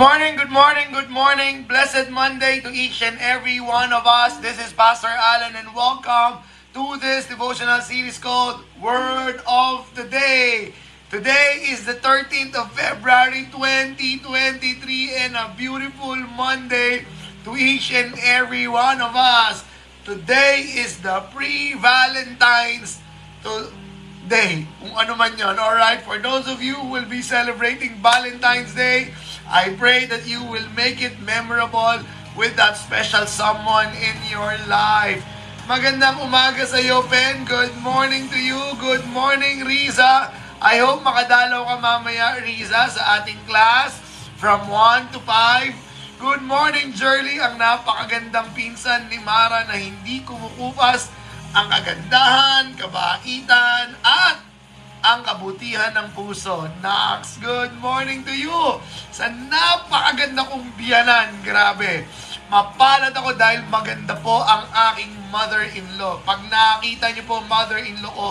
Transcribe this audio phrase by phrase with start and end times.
[0.00, 1.64] Morning, good morning, good morning.
[1.64, 4.38] Blessed Monday to each and every one of us.
[4.38, 6.40] This is Pastor Allen and welcome
[6.72, 10.72] to this devotional series called Word of the Day.
[11.10, 17.04] Today is the 13th of February 2023 and a beautiful Monday
[17.44, 19.66] to each and every one of us.
[20.06, 23.02] Today is the pre-Valentine's
[24.30, 24.62] Day.
[24.78, 25.58] Kung ano man yun.
[25.58, 29.10] Alright, for those of you who will be celebrating Valentine's Day,
[29.50, 32.06] I pray that you will make it memorable
[32.38, 35.18] with that special someone in your life.
[35.66, 37.42] Magandang umaga sa iyo, Pen.
[37.42, 38.58] Good morning to you.
[38.78, 40.30] Good morning, Riza.
[40.62, 43.98] I hope makadalaw ka mamaya, Riza, sa ating class
[44.38, 46.22] from 1 to 5.
[46.22, 51.08] Good morning, Jerly, ang napakagandang pinsan ni Mara na hindi kumukupas
[51.50, 54.38] ang kagandahan, kabaitan, at
[55.02, 56.70] ang kabutihan ng puso.
[56.78, 58.78] Nax, good morning to you!
[59.10, 62.06] Sa napakaganda kong biyanan, grabe.
[62.46, 66.22] Mapalad ako dahil maganda po ang aking mother-in-law.
[66.22, 68.30] Pag nakita niyo po mother-in-law ko,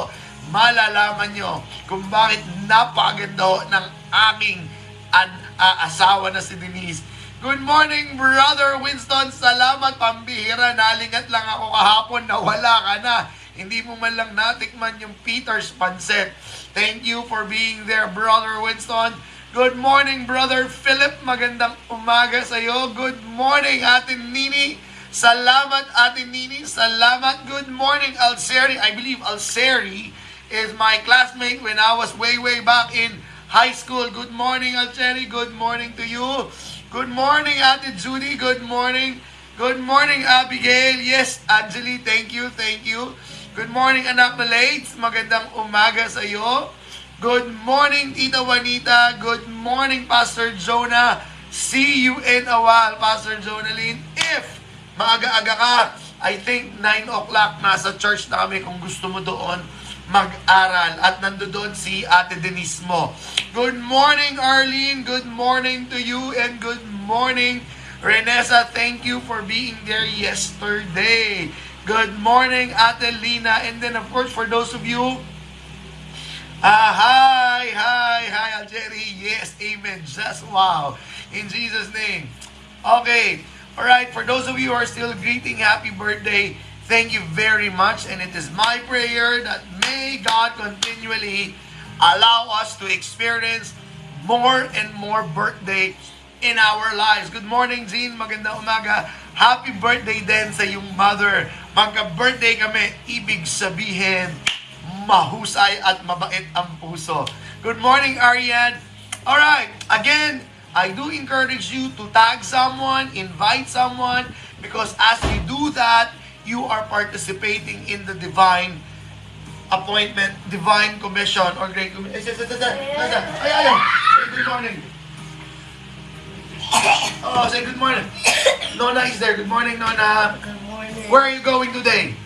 [0.55, 1.59] malalaman niyo
[1.91, 2.39] kung bakit
[2.71, 3.85] napakaganda ng
[4.31, 4.63] aking
[5.11, 7.03] an- uh, asawa na si Denise.
[7.39, 9.31] Good morning, Brother Winston.
[9.31, 10.75] Salamat, pambihira.
[10.75, 13.17] Nalingat lang ako kahapon na wala ka na.
[13.55, 16.35] Hindi mo man lang natikman yung Peter's Pancet.
[16.75, 19.15] Thank you for being there, Brother Winston.
[19.55, 21.15] Good morning, Brother Philip.
[21.23, 22.91] Magandang umaga sa iyo.
[22.91, 24.75] Good morning, Ate Nini.
[25.07, 26.67] Salamat, Ate Nini.
[26.67, 27.47] Salamat.
[27.47, 28.75] Good morning, Alseri.
[28.83, 30.11] I believe Alseri
[30.51, 33.15] is my classmate when I was way, way back in
[33.47, 34.11] high school.
[34.11, 35.23] Good morning, Alseri.
[35.23, 36.51] Good morning to you.
[36.89, 38.33] Good morning, Ate Judy.
[38.33, 39.21] Good morning.
[39.61, 40.97] Good morning, Abigail.
[40.97, 42.01] Yes, Angeli.
[42.01, 43.13] Thank you, thank you.
[43.53, 44.97] Good morning, anak na Lates.
[44.97, 46.73] Magandang umaga sa iyo.
[47.21, 49.21] Good morning, Tita Juanita.
[49.21, 51.21] Good morning, Pastor Jonah.
[51.53, 54.01] See you in a while, Pastor Jonalyn.
[54.17, 54.57] If
[54.97, 55.77] maaga-aga ka,
[56.25, 59.61] I think 9 o'clock nasa church na kami kung gusto mo doon
[60.09, 60.97] mag-aral.
[60.99, 63.13] At nandoon si Ate Denise mo.
[63.53, 65.05] Good morning, Arlene.
[65.05, 67.61] Good morning to you and good morning,
[68.01, 68.69] Renessa.
[68.73, 71.49] Thank you for being there yesterday.
[71.85, 73.65] Good morning, Ate Lina.
[73.65, 75.17] And then, of course, for those of you,
[76.61, 79.09] ah, hi, hi, hi, Algeri.
[79.17, 80.01] Yes, amen.
[80.05, 80.97] Just wow.
[81.33, 82.29] In Jesus' name.
[82.85, 83.41] Okay.
[83.77, 84.09] All right.
[84.09, 86.57] For those of you who are still greeting, happy birthday.
[86.89, 88.09] Thank you very much.
[88.09, 91.53] And it is my prayer that may God continually
[92.01, 93.77] allow us to experience
[94.25, 95.93] more and more birthday
[96.41, 97.29] in our lives.
[97.29, 98.17] Good morning, Jean.
[98.17, 99.05] Maganda umaga.
[99.37, 101.45] Happy birthday din sa iyong mother.
[101.77, 104.33] Magka-birthday kami, ibig sabihin,
[105.05, 107.29] mahusay at mabait ang puso.
[107.61, 108.81] Good morning, Ariane.
[109.29, 110.41] Alright, again,
[110.73, 114.25] I do encourage you to tag someone, invite someone,
[114.57, 116.17] because as you do that,
[116.49, 118.81] you are participating in the divine
[119.69, 122.17] appointment, divine commission, or great commission.
[122.17, 123.77] Ay, ay, ay,
[124.33, 124.81] good morning.
[127.21, 128.05] Oh, say good morning.
[128.81, 129.37] Nona is there.
[129.37, 130.41] Good morning, Nona.
[130.41, 131.05] Good morning.
[131.13, 132.17] Where are you going today?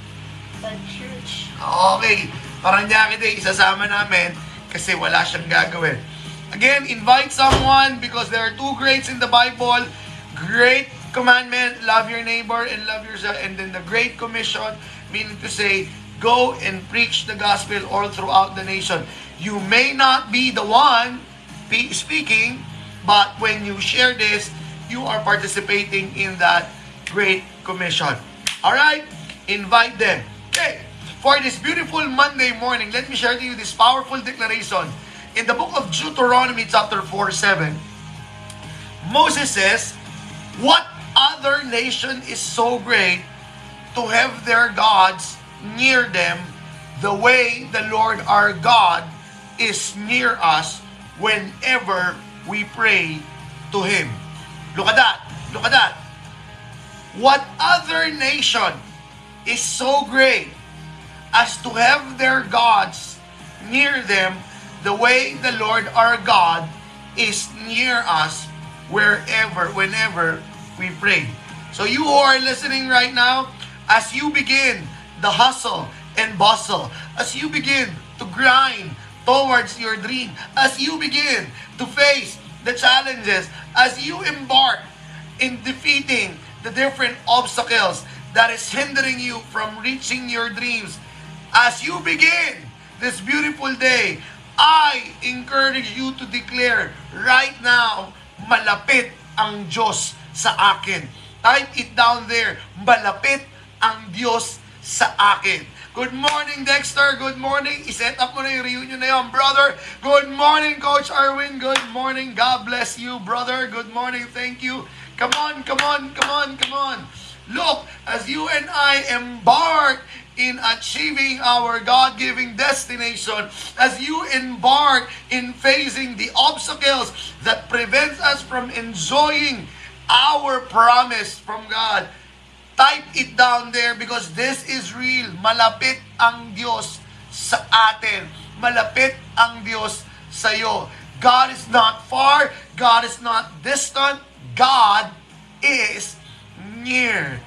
[0.64, 1.52] Sa church.
[2.00, 2.32] Okay.
[2.64, 4.32] Parang niya kita isasama namin
[4.72, 6.00] kasi wala siyang gagawin.
[6.56, 9.84] Again, invite someone because there are two greats in the Bible.
[10.48, 13.38] Great commandment, love your neighbor and love yourself.
[13.40, 14.74] And then the Great Commission,
[15.14, 15.88] meaning to say,
[16.20, 19.06] go and preach the gospel all throughout the nation.
[19.40, 21.22] You may not be the one
[21.92, 22.60] speaking,
[23.06, 24.52] but when you share this,
[24.90, 26.70] you are participating in that
[27.10, 28.14] Great Commission.
[28.64, 29.04] All right?
[29.48, 30.24] Invite them.
[30.50, 30.82] Okay.
[31.22, 34.92] For this beautiful Monday morning, let me share to you this powerful declaration.
[35.36, 37.74] In the book of Deuteronomy chapter 4, 7,
[39.12, 39.94] Moses says,
[40.62, 43.22] What other nation is so great
[43.96, 45.38] to have their gods
[45.76, 46.40] near them
[47.02, 49.04] the way the Lord our God
[49.60, 50.80] is near us
[51.20, 52.16] whenever
[52.48, 53.20] we pray
[53.72, 54.10] to Him?
[54.76, 55.22] Look at that.
[55.54, 55.98] Look at that.
[57.16, 58.74] What other nation
[59.46, 60.48] is so great
[61.34, 63.20] as to have their gods
[63.70, 64.38] near them
[64.84, 66.68] the way the Lord our God
[67.18, 68.46] is near us
[68.90, 70.42] wherever, whenever
[70.80, 71.28] we pray.
[71.74, 73.50] So you who are listening right now,
[73.90, 74.84] as you begin
[75.22, 75.88] the hustle
[76.18, 77.90] and bustle, as you begin
[78.20, 81.48] to grind towards your dream, as you begin
[81.78, 84.80] to face the challenges, as you embark
[85.40, 91.00] in defeating the different obstacles that is hindering you from reaching your dreams,
[91.54, 92.58] as you begin
[93.00, 94.22] this beautiful day,
[94.58, 98.14] I encourage you to declare right now,
[98.46, 101.08] malapit ang Diyos sa akin.
[101.46, 102.58] Type it down there.
[102.82, 103.46] Malapit
[103.80, 105.64] ang Diyos sa akin.
[105.94, 107.16] Good morning, Dexter.
[107.22, 107.86] Good morning.
[107.86, 109.78] I-set up mo na yung reunion na yun, brother.
[110.02, 111.62] Good morning, Coach Arwin.
[111.62, 112.34] Good morning.
[112.34, 113.70] God bless you, brother.
[113.70, 114.26] Good morning.
[114.34, 114.90] Thank you.
[115.22, 116.98] Come on, come on, come on, come on.
[117.46, 120.02] Look, as you and I embark
[120.34, 127.14] in achieving our God-given destination, as you embark in facing the obstacles
[127.44, 129.70] that prevent us from enjoying
[130.10, 132.08] our promise from God,
[132.78, 135.30] type it down there because this is real.
[135.40, 138.28] Malapit ang Diyos sa atin.
[138.62, 140.90] Malapit ang Diyos sa iyo.
[141.22, 142.52] God is not far.
[142.76, 144.20] God is not distant.
[144.58, 145.14] God
[145.64, 146.20] is
[146.84, 147.40] near.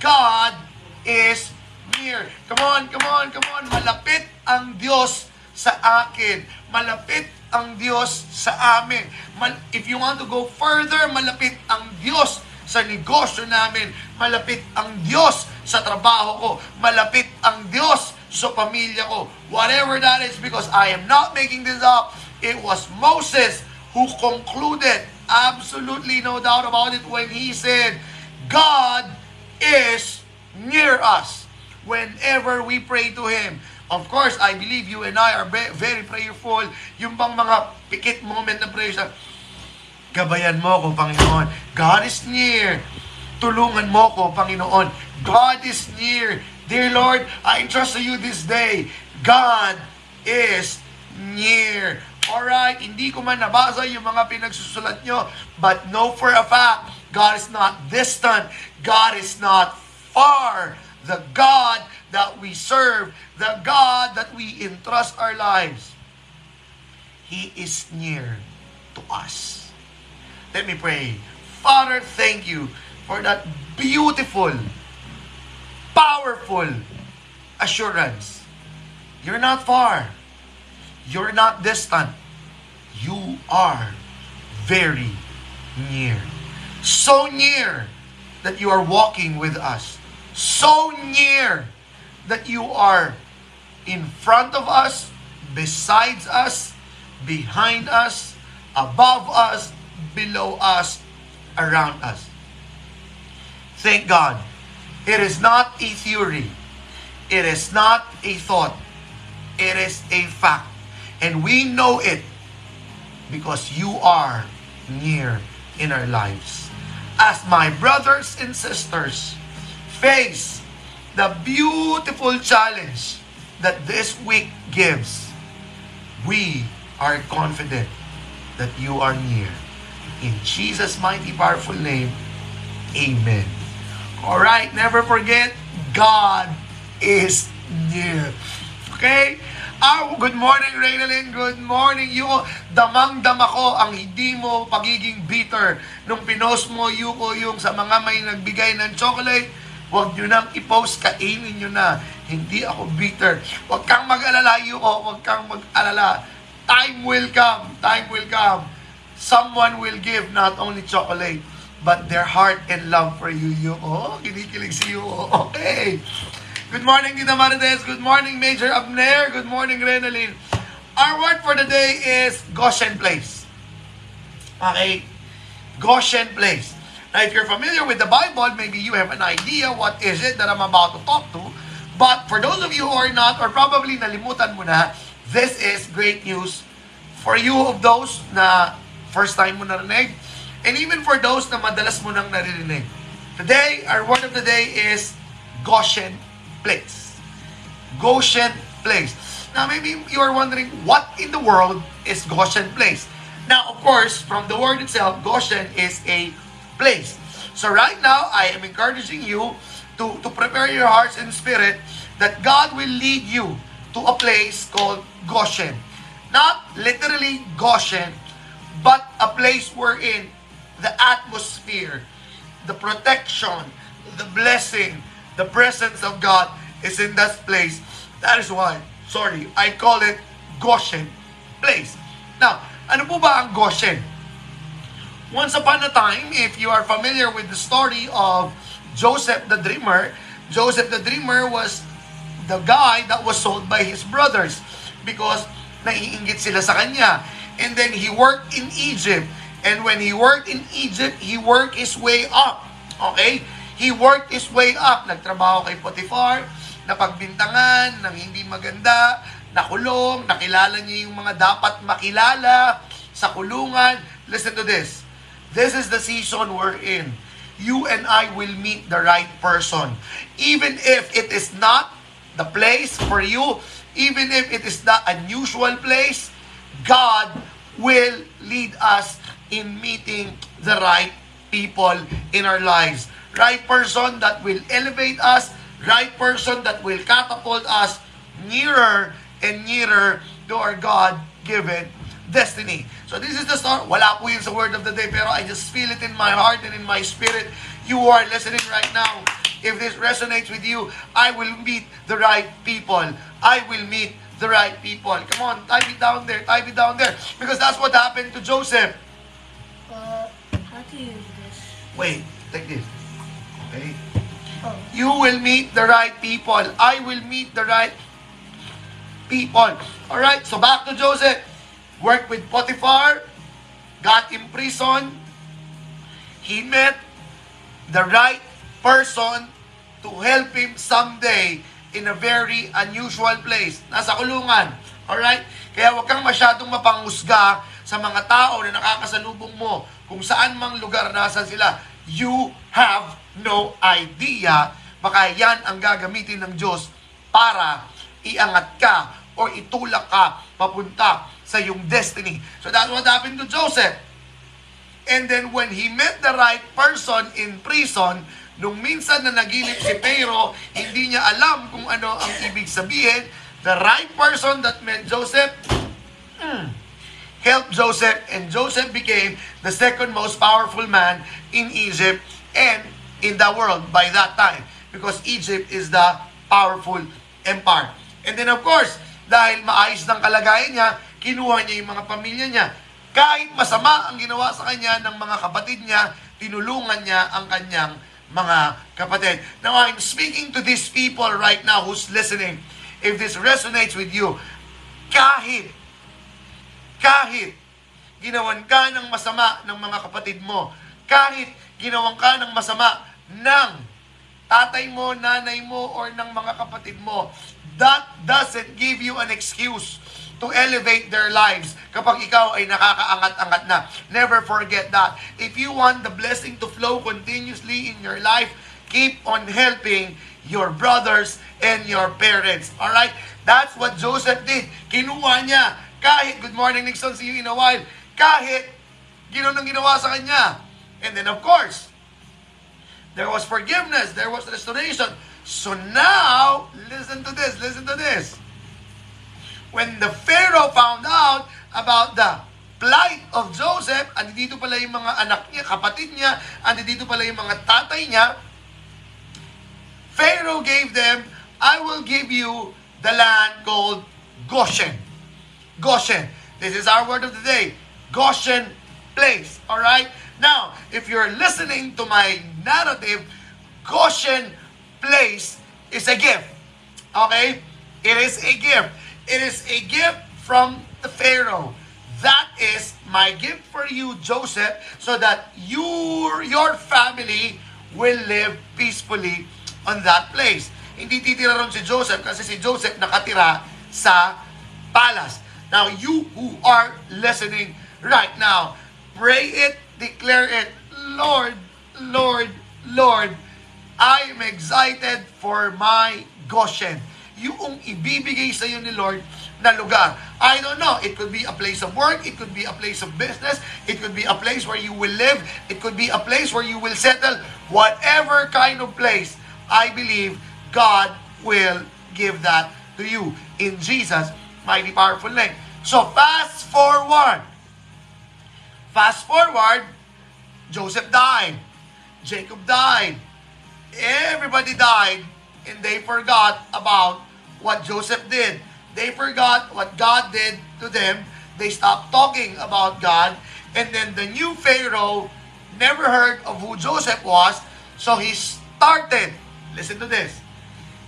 [0.00, 0.56] God
[1.06, 1.52] is
[2.00, 2.26] near.
[2.48, 3.68] Come on, come on, come on.
[3.70, 6.42] Malapit ang Diyos sa akin.
[6.72, 9.04] Malapit ang Diyos sa amin.
[9.72, 13.90] If you want to go further, malapit ang Diyos sa negosyo namin.
[14.20, 16.50] Malapit ang Diyos sa trabaho ko.
[16.78, 19.26] Malapit ang Diyos sa pamilya ko.
[19.48, 22.14] Whatever that is, because I am not making this up.
[22.44, 23.64] It was Moses
[23.96, 27.98] who concluded, absolutely no doubt about it, when he said,
[28.46, 29.08] God
[29.60, 30.22] is
[30.56, 31.50] near us
[31.84, 33.60] whenever we pray to Him.
[33.90, 36.70] Of course, I believe you and I are very prayerful.
[37.02, 38.94] Yung bang mga pikit moment na prayer
[40.12, 41.46] gabayan mo ko, Panginoon.
[41.74, 42.82] God is near.
[43.40, 44.90] Tulungan mo ko, Panginoon.
[45.24, 46.42] God is near.
[46.70, 48.90] Dear Lord, I entrust to you this day.
[49.26, 49.74] God
[50.22, 50.78] is
[51.34, 51.98] near.
[52.30, 55.26] Alright, hindi ko man nabasa yung mga pinagsusulat nyo,
[55.58, 58.46] but know for a fact, God is not distant.
[58.86, 59.74] God is not
[60.14, 60.78] far.
[61.10, 61.82] The God
[62.14, 65.90] that we serve, the God that we entrust our lives,
[67.26, 68.38] He is near
[68.94, 69.69] to us.
[70.52, 71.14] Let me pray.
[71.62, 72.68] Father, thank you
[73.06, 74.52] for that beautiful,
[75.94, 76.68] powerful
[77.60, 78.42] assurance.
[79.22, 80.08] You're not far.
[81.06, 82.10] You're not distant.
[83.00, 83.92] You are
[84.64, 85.10] very
[85.90, 86.20] near.
[86.82, 87.86] So near
[88.42, 89.98] that you are walking with us.
[90.32, 91.66] So near
[92.28, 93.14] that you are
[93.86, 95.10] in front of us,
[95.54, 96.72] besides us,
[97.26, 98.36] behind us,
[98.76, 99.72] above us,
[100.14, 101.00] below us,
[101.58, 102.28] around us.
[103.78, 104.42] Thank God.
[105.06, 106.50] It is not a theory.
[107.30, 108.76] It is not a thought.
[109.58, 110.68] It is a fact.
[111.20, 112.22] And we know it
[113.30, 114.44] because you are
[114.88, 115.40] near
[115.78, 116.68] in our lives.
[117.18, 119.36] As my brothers and sisters
[120.00, 120.60] face
[121.16, 123.18] the beautiful challenge
[123.60, 125.28] that this week gives,
[126.26, 126.64] we
[126.98, 127.88] are confident
[128.58, 129.48] that you are near.
[130.20, 132.12] In Jesus' mighty powerful name,
[132.92, 133.46] Amen.
[134.20, 135.56] All right, never forget,
[135.96, 136.52] God
[137.00, 137.48] is
[137.88, 138.34] near.
[138.98, 139.40] Okay?
[139.80, 141.32] Ah, good morning, Reynalyn.
[141.32, 142.44] Good morning, Yuko.
[142.76, 145.80] Damang-dama ko ang hindi mo pagiging bitter.
[146.04, 149.48] Nung pinost mo, Yuko, yung sa mga may nagbigay ng chocolate,
[149.88, 151.96] huwag nyo nang i-post, kainin nyo na.
[152.28, 153.40] Hindi ako bitter.
[153.72, 155.00] Huwag kang mag-alala, Yuko.
[155.00, 156.28] Huwag kang mag-alala.
[156.68, 157.72] Time will come.
[157.80, 158.68] Time will come.
[159.20, 161.44] Someone will give not only chocolate,
[161.84, 164.16] but their heart and love for you, Yuko.
[164.24, 165.28] Kinikilig si Yuko.
[165.52, 166.00] Okay.
[166.72, 167.84] Good morning, Tita Marites.
[167.84, 169.28] Good morning, Major Abner.
[169.28, 170.32] Good morning, Renalyn.
[170.96, 173.44] Our word for the day is Goshen Place.
[174.56, 175.04] Okay?
[175.76, 176.72] Goshen Place.
[177.12, 180.40] Now, if you're familiar with the Bible, maybe you have an idea what is it
[180.40, 181.44] that I'm about to talk to.
[182.00, 184.96] But for those of you who are not, or probably nalimutan mo na,
[185.28, 186.64] this is great news
[187.20, 188.79] for you of those na
[189.10, 190.14] first time mo narinig,
[190.64, 192.84] and even for those na madalas mo nang naririnig.
[193.40, 195.16] Today, our word of the day is
[195.64, 196.16] Goshen
[196.62, 197.16] place.
[197.98, 198.52] Goshen
[198.84, 199.16] place.
[199.54, 203.08] Now, maybe you are wondering, what in the world is Goshen place?
[203.48, 206.32] Now, of course, from the word itself, Goshen is a
[206.78, 207.18] place.
[207.54, 209.56] So right now, I am encouraging you
[209.98, 211.80] to, to prepare your hearts and spirit
[212.18, 213.56] that God will lead you
[213.94, 215.74] to a place called Goshen.
[216.32, 218.12] Not literally Goshen,
[218.82, 220.28] but a place wherein
[220.80, 222.02] the atmosphere,
[222.66, 223.64] the protection,
[224.16, 225.02] the blessing,
[225.36, 226.48] the presence of God
[226.82, 227.80] is in that place.
[228.20, 230.18] That is why, sorry, I call it
[230.60, 231.08] Goshen
[231.60, 231.96] place.
[232.40, 234.00] Now, ano po ba ang Goshen?
[235.30, 238.50] Once upon a time, if you are familiar with the story of
[238.98, 240.12] Joseph the Dreamer,
[240.50, 241.86] Joseph the Dreamer was
[242.50, 244.58] the guy that was sold by his brothers
[245.06, 245.46] because
[245.86, 247.22] naiinggit sila sa kanya.
[247.60, 249.28] And then he worked in Egypt
[249.64, 252.64] And when he worked in Egypt, he worked his way up.
[253.12, 253.44] Okay?
[253.76, 255.04] He worked his way up.
[255.04, 256.44] Nagtrabaho kay Potiphar,
[256.88, 259.20] napagbintangan ng hindi maganda,
[259.52, 262.80] nakulong, nakilala niya yung mga dapat makilala
[263.12, 264.00] sa kulungan.
[264.32, 265.04] Listen to this.
[265.52, 267.12] This is the season we're in.
[267.60, 269.92] You and I will meet the right person.
[270.40, 271.92] Even if it is not
[272.40, 273.60] the place for you,
[273.92, 276.32] even if it is not unusual place,
[276.88, 277.28] God
[277.80, 279.18] will lead us
[279.50, 281.12] in meeting the right
[281.50, 281.96] people
[282.32, 283.08] in our lives.
[283.36, 285.50] Right person that will elevate us,
[285.86, 287.98] right person that will catapult us
[288.46, 291.88] nearer and nearer to our God-given
[292.30, 292.86] destiny.
[293.06, 293.88] So this is the start.
[293.88, 296.30] Wala po yun sa word of the day, pero I just feel it in my
[296.30, 297.50] heart and in my spirit.
[297.86, 299.24] You are listening right now.
[299.62, 303.02] If this resonates with you, I will meet the right people.
[303.42, 305.12] I will meet the right people.
[305.36, 307.14] Come on, type it down there, type it down there.
[307.38, 308.96] Because that's what happened to Joseph.
[309.92, 310.26] Uh,
[310.72, 311.12] how to use
[311.44, 311.56] this?
[311.96, 312.84] Wait, take this.
[313.68, 313.94] Okay?
[314.64, 316.64] Oh, You will meet the right people.
[316.80, 317.92] I will meet the right
[319.28, 319.76] people.
[320.10, 321.38] Alright, so back to Joseph.
[322.02, 323.22] Worked with Potiphar,
[324.02, 325.20] got in prison.
[326.40, 326.96] He met
[327.92, 328.40] the right
[328.82, 329.52] person
[330.02, 331.60] to help him someday
[331.94, 333.82] in a very unusual place.
[333.90, 334.70] Nasa kulungan.
[335.10, 335.42] Alright?
[335.74, 341.10] Kaya huwag kang masyadong mapanghusga sa mga tao na nakakasalubong mo kung saan mang lugar
[341.10, 341.82] nasan sila.
[342.06, 344.74] You have no idea.
[345.02, 346.90] Baka yan ang gagamitin ng Diyos
[347.34, 347.86] para
[348.22, 348.96] iangat ka
[349.38, 352.38] o itulak ka papunta sa iyong destiny.
[352.62, 353.96] So that's what happened to Joseph.
[355.10, 358.22] And then when he met the right person in prison,
[358.60, 363.24] nung minsan na nagilip si Pharaoh, hindi niya alam kung ano ang ibig sabihin.
[363.60, 365.52] The right person that met Joseph
[366.40, 366.64] mm,
[367.40, 372.20] helped Joseph, and Joseph became the second most powerful man in Egypt
[372.52, 372.84] and
[373.24, 374.64] in the world by that time.
[374.92, 377.00] Because Egypt is the powerful
[377.44, 377.92] empire.
[378.24, 380.88] And then of course, dahil maayos ng kalagayan niya,
[381.20, 382.66] kinuha niya yung mga pamilya niya.
[383.10, 387.94] Kahit masama ang ginawa sa kanya ng mga kapatid niya, tinulungan niya ang kanyang
[388.30, 389.42] mga kapatid.
[389.62, 392.62] Now, I'm speaking to these people right now who's listening.
[393.02, 394.38] If this resonates with you,
[395.10, 395.72] kahit,
[397.02, 397.56] kahit
[398.20, 400.70] ginawan ka ng masama ng mga kapatid mo,
[401.10, 403.02] kahit ginawan ka ng masama
[403.34, 403.70] ng
[404.46, 407.32] tatay mo, nanay mo, or ng mga kapatid mo,
[407.80, 409.98] that doesn't give you an excuse
[410.40, 413.78] to elevate their lives kapag ikaw ay nakakaangat-angat na.
[414.08, 415.20] Never forget that.
[415.36, 418.48] If you want the blessing to flow continuously in your life,
[418.88, 420.16] keep on helping
[420.48, 422.72] your brothers and your parents.
[422.80, 423.12] Alright?
[423.44, 424.66] That's what Joseph did.
[424.88, 425.76] Kinuha niya.
[426.00, 427.84] Kahit, good morning Nixon, see you in a while.
[428.16, 428.72] Kahit,
[429.28, 430.64] ginawa ng ginawa sa kanya.
[431.04, 431.92] And then of course,
[433.14, 435.12] there was forgiveness, there was restoration.
[435.44, 438.40] So now, listen to this, listen to this.
[439.70, 442.42] When the Pharaoh found out about the
[442.80, 447.22] plight of Joseph, andi dito pala yung mga anak niya, kapatid niya, andi dito pala
[447.22, 448.34] yung mga tatay niya,
[450.16, 451.22] Pharaoh gave them,
[451.60, 452.74] I will give you
[453.04, 454.04] the land called
[454.48, 454.96] Goshen.
[455.80, 456.28] Goshen.
[456.58, 457.72] This is our word of the day.
[458.12, 458.66] Goshen
[459.14, 459.60] place.
[459.68, 460.08] All right?
[460.40, 463.24] Now, if you're listening to my narrative,
[463.84, 464.52] Goshen
[465.00, 465.60] place
[465.92, 466.48] is a gift.
[467.16, 467.60] Okay?
[468.04, 468.90] It is a gift.
[469.30, 471.70] It is a gift from the Pharaoh.
[472.18, 477.62] That is my gift for you, Joseph, so that your, your family
[477.94, 479.46] will live peacefully
[479.86, 480.74] on that place.
[480.98, 483.62] Hindi titira ron si Joseph kasi si Joseph nakatira
[483.94, 484.34] sa
[484.90, 485.38] palace.
[485.70, 488.74] Now, you who are listening right now,
[489.14, 490.74] pray it, declare it,
[491.14, 491.54] Lord,
[492.02, 492.50] Lord,
[492.82, 493.30] Lord,
[493.94, 496.98] I am excited for my Goshen.
[497.40, 499.24] Yung ibibigay sa iyo ni Lord
[499.64, 500.16] na lugar.
[500.40, 501.00] I don't know.
[501.00, 502.24] It could be a place of work.
[502.24, 503.60] It could be a place of business.
[503.88, 505.40] It could be a place where you will live.
[505.68, 507.40] It could be a place where you will settle.
[507.72, 509.36] Whatever kind of place,
[509.68, 510.40] I believe
[510.72, 511.12] God
[511.44, 514.28] will give that to you in Jesus'
[514.66, 515.52] mighty powerful name.
[515.84, 517.40] So fast forward.
[518.92, 519.86] Fast forward,
[520.70, 521.54] Joseph died.
[522.24, 523.16] Jacob died.
[523.96, 525.24] Everybody died
[525.66, 527.22] and they forgot about
[527.62, 528.60] what Joseph did.
[528.94, 531.24] They forgot what God did to them.
[531.58, 533.36] They stopped talking about God.
[533.74, 535.30] And then the new Pharaoh
[535.78, 537.60] never heard of who Joseph was.
[537.96, 539.32] So he started,
[539.76, 540.40] listen to this,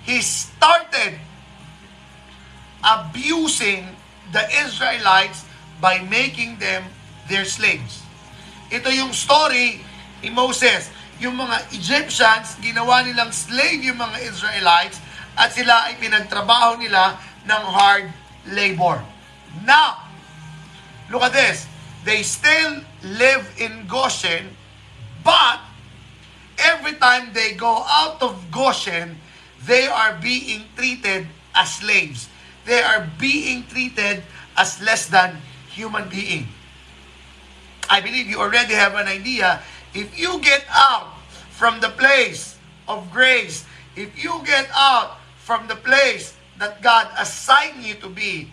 [0.05, 1.19] he started
[2.85, 3.87] abusing
[4.33, 5.45] the Israelites
[5.81, 6.85] by making them
[7.29, 8.03] their slaves.
[8.73, 9.85] Ito yung story
[10.23, 10.91] ni Moses.
[11.23, 14.99] Yung mga Egyptians, ginawa nilang slave yung mga Israelites
[15.37, 18.07] at sila ay pinagtrabaho nila ng hard
[18.53, 19.01] labor.
[19.65, 20.09] Now,
[21.09, 21.69] look at this.
[22.05, 24.53] They still live in Goshen,
[25.23, 25.63] but
[26.59, 29.17] every time they go out of Goshen,
[29.63, 32.27] they are being treated as slaves.
[32.67, 34.23] They are being treated
[34.59, 35.39] as less than
[35.71, 36.51] human being.
[37.91, 39.63] I believe you already have an idea.
[39.95, 41.15] If you get out
[41.51, 42.59] from the place
[42.89, 48.49] of grace, if you get out from the place that God assigned you to be,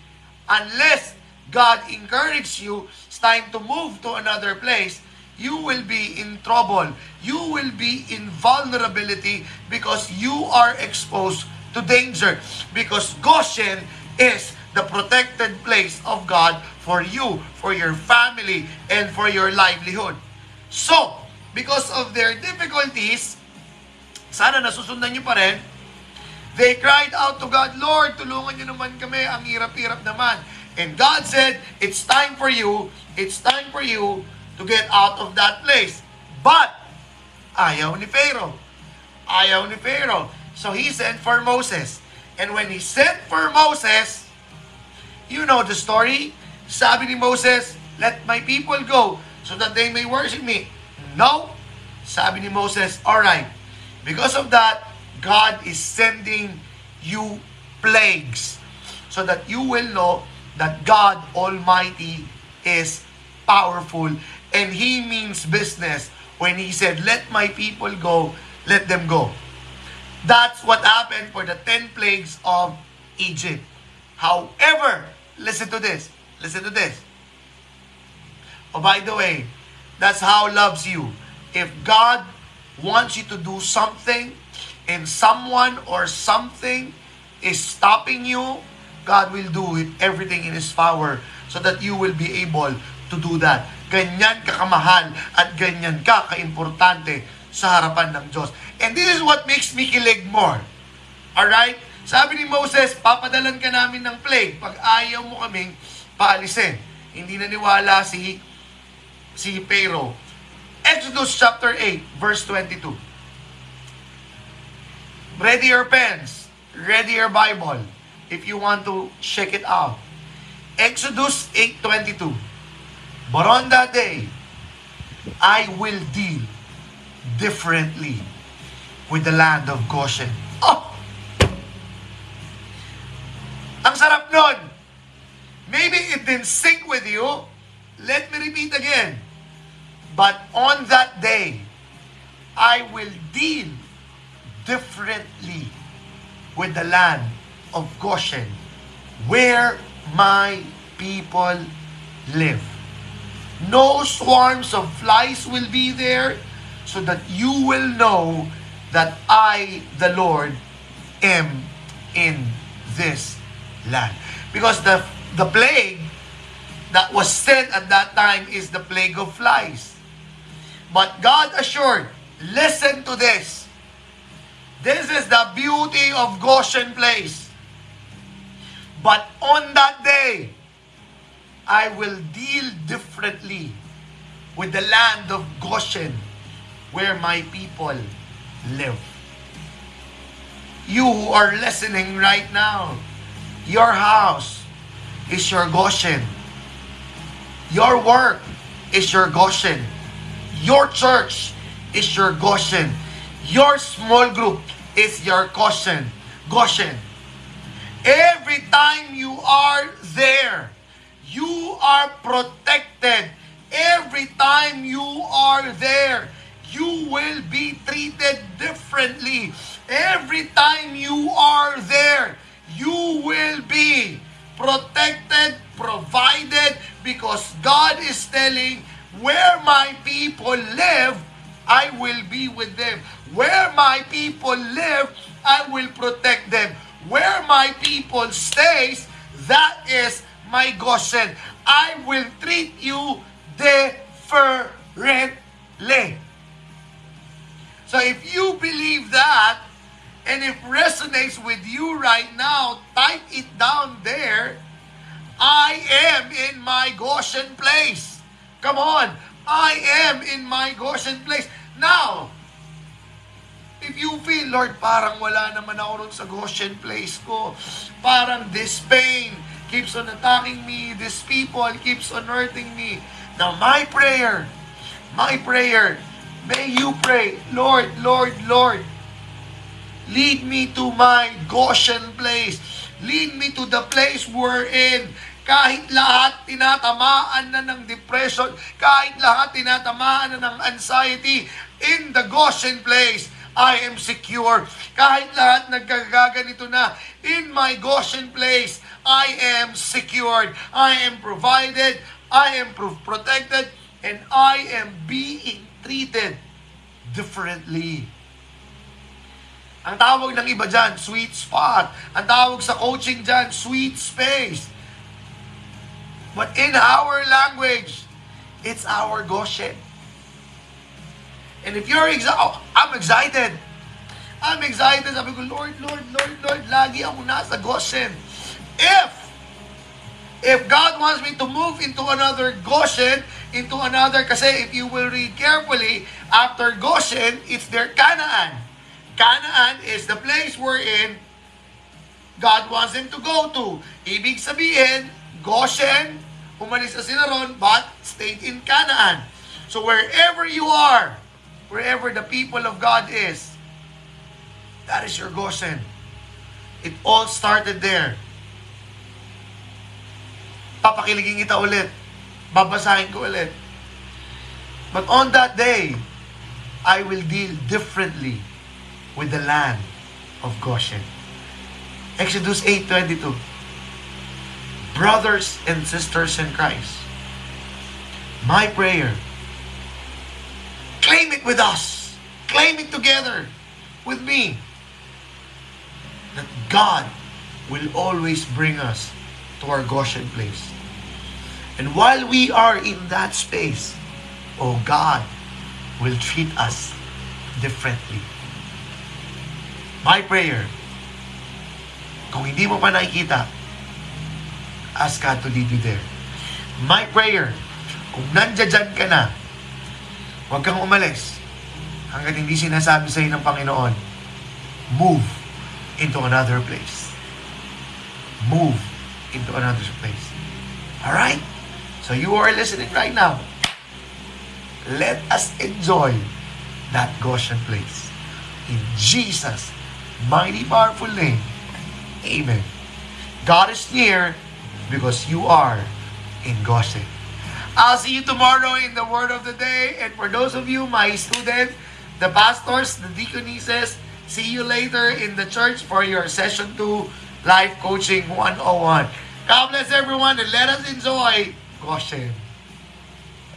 [0.50, 1.14] unless
[1.52, 5.02] God encourages you, it's time to move to another place,
[5.38, 6.92] you will be in trouble.
[7.24, 12.38] You will be in vulnerability because you are exposed to danger.
[12.74, 13.80] Because Goshen
[14.20, 20.16] is the protected place of God for you, for your family, and for your livelihood.
[20.70, 21.14] So,
[21.56, 23.38] because of their difficulties,
[24.30, 25.58] sana nasusundan nyo pa rin,
[26.60, 30.44] they cried out to God, Lord, tulungan nyo naman kami, ang hirap-hirap naman.
[30.76, 34.28] And God said, it's time for you, it's time for you
[34.60, 36.04] to get out of that place.
[36.44, 36.76] But,
[37.56, 38.60] ayaw ni Pharaoh.
[39.24, 40.28] Ayaw ni Pharaoh.
[40.60, 42.04] So he sent for Moses.
[42.36, 44.28] And when he sent for Moses,
[45.32, 46.36] you know the story.
[46.68, 50.68] Sabi ni Moses, let my people go so that they may worship me.
[51.16, 51.56] No.
[52.04, 53.48] Sabi ni Moses, all right.
[54.04, 54.89] Because of that,
[55.22, 56.60] God is sending
[57.02, 57.40] you
[57.82, 58.58] plagues
[59.10, 60.24] so that you will know
[60.58, 62.26] that God Almighty
[62.66, 63.04] is
[63.48, 64.12] powerful
[64.54, 66.10] and He means business.
[66.38, 68.34] When He said, let my people go,
[68.68, 69.32] let them go.
[70.26, 72.78] That's what happened for the 10 plagues of
[73.18, 73.64] Egypt.
[74.16, 75.06] However,
[75.38, 76.10] listen to this.
[76.42, 77.02] Listen to this.
[78.74, 79.46] Oh, by the way,
[80.00, 81.10] that's how loves you.
[81.54, 82.26] If God
[82.84, 84.32] wants you to do something
[84.90, 86.90] and someone or something
[87.46, 88.58] is stopping you,
[89.06, 92.74] God will do it everything in His power so that you will be able
[93.14, 93.70] to do that.
[93.94, 97.22] Ganyan ka kamahal at ganyan ka kaimportante
[97.54, 98.50] sa harapan ng Diyos.
[98.82, 100.62] And this is what makes me kilig more.
[101.38, 101.78] Alright?
[102.10, 105.74] Sabi ni Moses, papadalan ka namin ng plague pag ayaw mo kaming
[106.18, 106.78] paalisin.
[107.14, 108.42] Hindi naniwala si
[109.38, 110.14] si Pharaoh.
[110.86, 113.09] Exodus chapter 8, verse 22.
[115.40, 116.52] Ready your pens.
[116.76, 117.80] Ready your Bible.
[118.28, 119.96] If you want to check it out.
[120.76, 122.36] Exodus 8.22
[123.32, 124.28] But on that day,
[125.40, 126.44] I will deal
[127.40, 128.20] differently
[129.08, 130.28] with the land of Goshen.
[130.60, 130.92] Oh!
[133.88, 134.60] Ang sarap nun!
[135.72, 137.48] Maybe it didn't sink with you.
[138.04, 139.16] Let me repeat again.
[140.20, 141.64] But on that day,
[142.60, 143.72] I will deal
[144.66, 145.68] differently
[146.58, 147.24] with the land
[147.74, 148.48] of Goshen,
[149.28, 149.78] where
[150.16, 150.64] my
[150.98, 151.60] people
[152.36, 152.62] live.
[153.70, 156.38] No swarms of flies will be there,
[156.86, 158.48] so that you will know
[158.92, 160.56] that I, the Lord,
[161.22, 161.64] am
[162.16, 162.48] in
[162.96, 163.38] this
[163.90, 164.16] land.
[164.54, 165.04] Because the,
[165.36, 166.00] the plague
[166.92, 169.96] that was sent at that time is the plague of flies.
[170.94, 172.08] But God assured,
[172.54, 173.59] listen to this.
[174.82, 177.50] This is the beauty of Goshen place.
[179.04, 180.52] But on that day,
[181.68, 183.72] I will deal differently
[184.56, 186.14] with the land of Goshen
[186.92, 187.96] where my people
[188.76, 189.00] live.
[190.88, 192.98] You who are listening right now,
[193.68, 194.64] your house
[195.32, 196.24] is your Goshen.
[197.72, 198.42] Your work
[198.92, 199.84] is your Goshen.
[200.62, 201.54] Your church
[201.94, 202.90] is your Goshen.
[203.50, 204.62] Your small group
[204.96, 206.06] is your Goshen.
[206.50, 206.96] Goshen.
[208.06, 210.70] Every time you are there,
[211.26, 213.32] you are protected.
[213.72, 215.02] Every time you
[215.34, 216.30] are there,
[216.70, 219.52] you will be treated differently.
[219.90, 222.38] Every time you are there,
[222.78, 224.20] you will be
[224.58, 228.86] protected, provided, because God is telling,
[229.20, 231.18] where my people live,
[231.70, 233.00] I will be with them.
[233.34, 236.76] Where my people live, I will protect them.
[237.08, 239.08] Where my people stays,
[239.48, 241.36] that is my Goshen.
[241.66, 243.22] I will treat you
[243.58, 244.74] differently.
[247.86, 249.62] So if you believe that,
[250.26, 254.58] and it resonates with you right now, type it down there.
[255.40, 258.22] I am in my Goshen place.
[258.62, 259.16] Come on.
[259.48, 261.48] I am in my Goshen place.
[261.80, 262.30] Now,
[263.80, 267.56] if you feel, Lord, parang wala naman ako ron sa Goshen place ko.
[268.04, 269.32] Parang this pain
[269.72, 270.92] keeps on attacking me.
[271.00, 273.00] This people keeps on hurting me.
[273.40, 274.52] Now, my prayer,
[275.16, 275.96] my prayer,
[276.44, 278.84] may you pray, Lord, Lord, Lord,
[280.12, 282.60] lead me to my Goshen place.
[283.00, 285.08] Lead me to the place wherein
[285.48, 291.48] kahit lahat tinatamaan na ng depression, kahit lahat tinatamaan na ng anxiety,
[291.80, 294.68] in the Goshen place, I am secure.
[294.96, 300.56] Kahit lahat nagkagaganito na, in my Goshen place, I am secured.
[300.72, 302.00] I am provided.
[302.32, 303.68] I am protected.
[304.00, 306.40] And I am being treated
[307.12, 308.08] differently.
[309.84, 311.92] Ang tawag ng iba dyan, sweet spot.
[312.14, 314.72] Ang tawag sa coaching dyan, sweet space.
[316.40, 318.08] But in our language,
[318.64, 319.76] it's our Goshen.
[321.68, 323.60] And if you're excited, oh, I'm excited.
[324.40, 325.12] I'm excited.
[325.12, 328.16] Sabi ko, Lord, Lord, Lord, Lord, lagi ako nasa Goshen.
[328.80, 329.12] If,
[330.40, 333.20] if God wants me to move into another Goshen,
[333.52, 338.64] into another, kasi if you will read carefully, after Goshen, it's their Canaan.
[339.20, 341.20] Canaan is the place wherein
[342.40, 343.84] God wants them to go to.
[344.08, 345.12] Ibig sabihin,
[345.44, 346.29] Goshen,
[346.60, 349.24] umalis na sila ron, but stayed in Canaan.
[349.72, 351.18] So wherever you are,
[351.72, 353.56] wherever the people of God is,
[354.88, 355.80] that is your Goshen.
[356.84, 358.16] It all started there.
[360.84, 361.92] Papakiligin kita ulit.
[362.56, 363.52] Babasahin ko ulit.
[364.90, 365.94] But on that day,
[366.82, 368.42] I will deal differently
[369.14, 369.78] with the land
[370.42, 371.04] of Goshen.
[372.18, 373.49] Exodus 8.22
[375.00, 377.00] Brothers and sisters in Christ,
[378.44, 379.16] my prayer,
[381.00, 382.12] claim it with us.
[382.52, 383.48] Claim it together
[384.04, 384.60] with me.
[386.36, 387.08] That God
[387.72, 389.08] will always bring us
[389.62, 390.68] to our Goshen place.
[391.80, 393.96] And while we are in that space,
[394.60, 395.24] oh God
[396.04, 396.92] will treat us
[397.64, 398.20] differently.
[400.04, 400.68] My prayer,
[402.36, 403.48] kung hindi mo pa nakikita,
[404.96, 406.02] ask God to lead you there.
[406.86, 407.52] My prayer,
[408.16, 409.30] kung nandiyan ka na,
[410.48, 411.38] huwag kang umalis
[412.10, 413.94] hanggat hindi sinasabi sa ng Panginoon,
[414.98, 415.26] move
[416.02, 417.14] into another place.
[418.50, 418.78] Move
[419.36, 420.26] into another place.
[421.06, 421.42] Alright?
[422.02, 423.38] So you are listening right now.
[424.90, 426.18] Let us enjoy
[426.96, 428.10] that Goshen place.
[428.66, 429.70] In Jesus'
[430.26, 431.38] mighty powerful name.
[432.26, 432.64] Amen.
[433.46, 434.34] God is near
[434.90, 435.80] because you are
[436.46, 437.06] in Goshen.
[437.78, 439.98] I'll see you tomorrow in the Word of the Day.
[440.00, 441.74] And for those of you, my students,
[442.20, 443.98] the pastors, the deaconesses,
[444.28, 447.10] see you later in the church for your session 2
[447.46, 449.08] Life Coaching 101.
[449.48, 452.34] God bless everyone and let us enjoy Goshen.